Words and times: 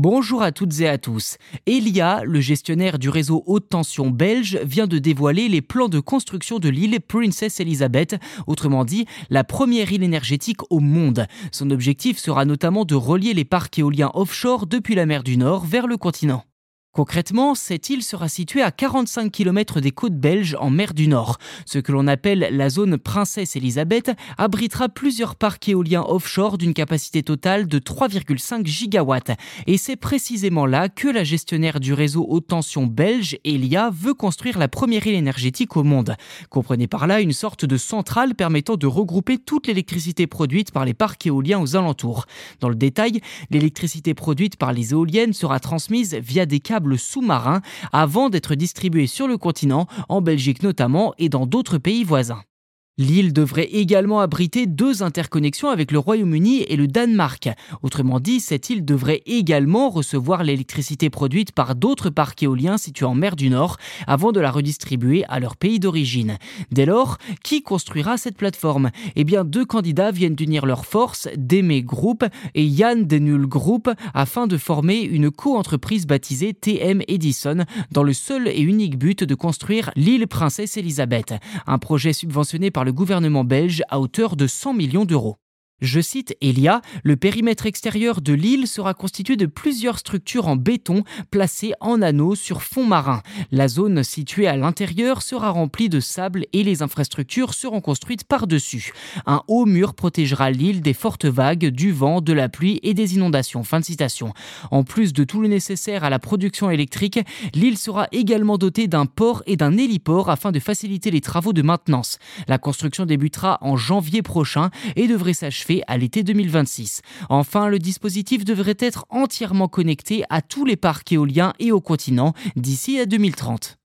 Bonjour 0.00 0.42
à 0.42 0.52
toutes 0.52 0.78
et 0.78 0.88
à 0.88 0.96
tous. 0.96 1.38
Elia, 1.66 2.22
le 2.22 2.40
gestionnaire 2.40 3.00
du 3.00 3.08
réseau 3.08 3.42
haute 3.46 3.68
tension 3.68 4.10
belge, 4.10 4.60
vient 4.62 4.86
de 4.86 4.98
dévoiler 4.98 5.48
les 5.48 5.60
plans 5.60 5.88
de 5.88 5.98
construction 5.98 6.60
de 6.60 6.68
l'île 6.68 7.00
Princess 7.00 7.58
Elizabeth, 7.58 8.14
autrement 8.46 8.84
dit 8.84 9.06
la 9.28 9.42
première 9.42 9.90
île 9.90 10.04
énergétique 10.04 10.60
au 10.70 10.78
monde. 10.78 11.26
Son 11.50 11.72
objectif 11.72 12.18
sera 12.18 12.44
notamment 12.44 12.84
de 12.84 12.94
relier 12.94 13.34
les 13.34 13.44
parcs 13.44 13.76
éoliens 13.76 14.12
offshore 14.14 14.68
depuis 14.68 14.94
la 14.94 15.04
mer 15.04 15.24
du 15.24 15.36
Nord 15.36 15.64
vers 15.64 15.88
le 15.88 15.96
continent. 15.96 16.44
Concrètement, 16.98 17.54
cette 17.54 17.90
île 17.90 18.02
sera 18.02 18.28
située 18.28 18.60
à 18.60 18.72
45 18.72 19.30
km 19.30 19.80
des 19.80 19.92
côtes 19.92 20.16
belges 20.18 20.56
en 20.58 20.68
mer 20.68 20.94
du 20.94 21.06
Nord. 21.06 21.38
Ce 21.64 21.78
que 21.78 21.92
l'on 21.92 22.08
appelle 22.08 22.48
la 22.50 22.70
zone 22.70 22.98
Princesse 22.98 23.54
Elisabeth 23.54 24.10
abritera 24.36 24.88
plusieurs 24.88 25.36
parcs 25.36 25.68
éoliens 25.68 26.02
offshore 26.02 26.58
d'une 26.58 26.74
capacité 26.74 27.22
totale 27.22 27.68
de 27.68 27.78
3,5 27.78 28.66
gigawatts. 28.66 29.30
Et 29.68 29.78
c'est 29.78 29.94
précisément 29.94 30.66
là 30.66 30.88
que 30.88 31.06
la 31.06 31.22
gestionnaire 31.22 31.78
du 31.78 31.92
réseau 31.92 32.26
haute 32.28 32.48
tension 32.48 32.88
belge, 32.88 33.38
Elia, 33.44 33.90
veut 33.94 34.14
construire 34.14 34.58
la 34.58 34.66
première 34.66 35.06
île 35.06 35.14
énergétique 35.14 35.76
au 35.76 35.84
monde. 35.84 36.16
Comprenez 36.50 36.88
par 36.88 37.06
là 37.06 37.20
une 37.20 37.32
sorte 37.32 37.64
de 37.64 37.76
centrale 37.76 38.34
permettant 38.34 38.76
de 38.76 38.88
regrouper 38.88 39.38
toute 39.38 39.68
l'électricité 39.68 40.26
produite 40.26 40.72
par 40.72 40.84
les 40.84 40.94
parcs 40.94 41.24
éoliens 41.24 41.60
aux 41.60 41.76
alentours. 41.76 42.26
Dans 42.58 42.68
le 42.68 42.74
détail, 42.74 43.20
l'électricité 43.50 44.14
produite 44.14 44.56
par 44.56 44.72
les 44.72 44.94
éoliennes 44.94 45.32
sera 45.32 45.60
transmise 45.60 46.16
via 46.16 46.44
des 46.44 46.58
câbles 46.58 46.87
sous-marin 46.96 47.60
avant 47.92 48.30
d'être 48.30 48.54
distribué 48.54 49.06
sur 49.06 49.28
le 49.28 49.36
continent, 49.38 49.86
en 50.08 50.20
Belgique 50.20 50.62
notamment 50.62 51.14
et 51.18 51.28
dans 51.28 51.46
d'autres 51.46 51.78
pays 51.78 52.04
voisins. 52.04 52.42
L'île 52.98 53.32
devrait 53.32 53.68
également 53.70 54.18
abriter 54.18 54.66
deux 54.66 55.04
interconnexions 55.04 55.68
avec 55.68 55.92
le 55.92 56.00
Royaume-Uni 56.00 56.62
et 56.62 56.74
le 56.74 56.88
Danemark. 56.88 57.48
Autrement 57.82 58.18
dit, 58.18 58.40
cette 58.40 58.70
île 58.70 58.84
devrait 58.84 59.22
également 59.24 59.88
recevoir 59.88 60.42
l'électricité 60.42 61.08
produite 61.08 61.52
par 61.52 61.76
d'autres 61.76 62.10
parcs 62.10 62.42
éoliens 62.42 62.76
situés 62.76 63.06
en 63.06 63.14
mer 63.14 63.36
du 63.36 63.50
Nord 63.50 63.76
avant 64.08 64.32
de 64.32 64.40
la 64.40 64.50
redistribuer 64.50 65.24
à 65.28 65.38
leur 65.38 65.56
pays 65.56 65.78
d'origine. 65.78 66.38
Dès 66.72 66.86
lors, 66.86 67.18
qui 67.44 67.62
construira 67.62 68.16
cette 68.16 68.36
plateforme? 68.36 68.90
Eh 69.14 69.22
bien, 69.22 69.44
deux 69.44 69.64
candidats 69.64 70.10
viennent 70.10 70.34
d'unir 70.34 70.66
leurs 70.66 70.84
forces, 70.84 71.28
Deme 71.36 71.80
Group 71.82 72.24
et 72.56 72.64
Yann 72.64 73.06
Denul 73.06 73.46
Group, 73.46 73.88
afin 74.12 74.48
de 74.48 74.56
former 74.56 75.02
une 75.02 75.30
co-entreprise 75.30 76.08
baptisée 76.08 76.52
TM 76.52 77.02
Edison 77.06 77.58
dans 77.92 78.02
le 78.02 78.12
seul 78.12 78.48
et 78.48 78.60
unique 78.60 78.98
but 78.98 79.22
de 79.22 79.36
construire 79.36 79.92
l'île 79.94 80.26
Princesse 80.26 80.76
Elisabeth, 80.76 81.34
un 81.68 81.78
projet 81.78 82.12
subventionné 82.12 82.72
par 82.72 82.87
gouvernement 82.92 83.44
belge 83.44 83.82
à 83.88 84.00
hauteur 84.00 84.36
de 84.36 84.46
100 84.46 84.74
millions 84.74 85.04
d'euros. 85.04 85.38
Je 85.80 86.00
cite 86.00 86.36
Elia, 86.40 86.82
le 87.04 87.14
périmètre 87.14 87.66
extérieur 87.66 88.20
de 88.20 88.32
l'île 88.32 88.66
sera 88.66 88.94
constitué 88.94 89.36
de 89.36 89.46
plusieurs 89.46 90.00
structures 90.00 90.48
en 90.48 90.56
béton 90.56 91.04
placées 91.30 91.72
en 91.80 92.02
anneaux 92.02 92.34
sur 92.34 92.62
fond 92.62 92.84
marin. 92.84 93.22
La 93.52 93.68
zone 93.68 94.02
située 94.02 94.48
à 94.48 94.56
l'intérieur 94.56 95.22
sera 95.22 95.50
remplie 95.50 95.88
de 95.88 96.00
sable 96.00 96.46
et 96.52 96.64
les 96.64 96.82
infrastructures 96.82 97.54
seront 97.54 97.80
construites 97.80 98.24
par-dessus. 98.24 98.90
Un 99.24 99.42
haut 99.46 99.66
mur 99.66 99.94
protégera 99.94 100.50
l'île 100.50 100.80
des 100.80 100.94
fortes 100.94 101.26
vagues, 101.26 101.66
du 101.66 101.92
vent, 101.92 102.20
de 102.20 102.32
la 102.32 102.48
pluie 102.48 102.80
et 102.82 102.92
des 102.92 103.14
inondations. 103.14 103.62
Fin 103.62 103.78
de 103.78 103.84
citation. 103.84 104.34
En 104.72 104.82
plus 104.82 105.12
de 105.12 105.22
tout 105.22 105.40
le 105.40 105.46
nécessaire 105.46 106.02
à 106.02 106.10
la 106.10 106.18
production 106.18 106.70
électrique, 106.70 107.20
l'île 107.54 107.78
sera 107.78 108.08
également 108.10 108.58
dotée 108.58 108.88
d'un 108.88 109.06
port 109.06 109.44
et 109.46 109.56
d'un 109.56 109.76
héliport 109.76 110.28
afin 110.28 110.50
de 110.50 110.58
faciliter 110.58 111.12
les 111.12 111.20
travaux 111.20 111.52
de 111.52 111.62
maintenance. 111.62 112.18
La 112.48 112.58
construction 112.58 113.06
débutera 113.06 113.58
en 113.60 113.76
janvier 113.76 114.22
prochain 114.22 114.70
et 114.96 115.06
devrait 115.06 115.34
s'achever 115.34 115.67
à 115.86 115.96
l'été 115.98 116.22
2026. 116.22 117.02
Enfin, 117.28 117.68
le 117.68 117.78
dispositif 117.78 118.44
devrait 118.44 118.76
être 118.78 119.06
entièrement 119.10 119.68
connecté 119.68 120.24
à 120.30 120.42
tous 120.42 120.64
les 120.64 120.76
parcs 120.76 121.12
éoliens 121.12 121.52
et 121.58 121.72
au 121.72 121.80
continent 121.80 122.32
d'ici 122.56 122.98
à 122.98 123.06
2030. 123.06 123.78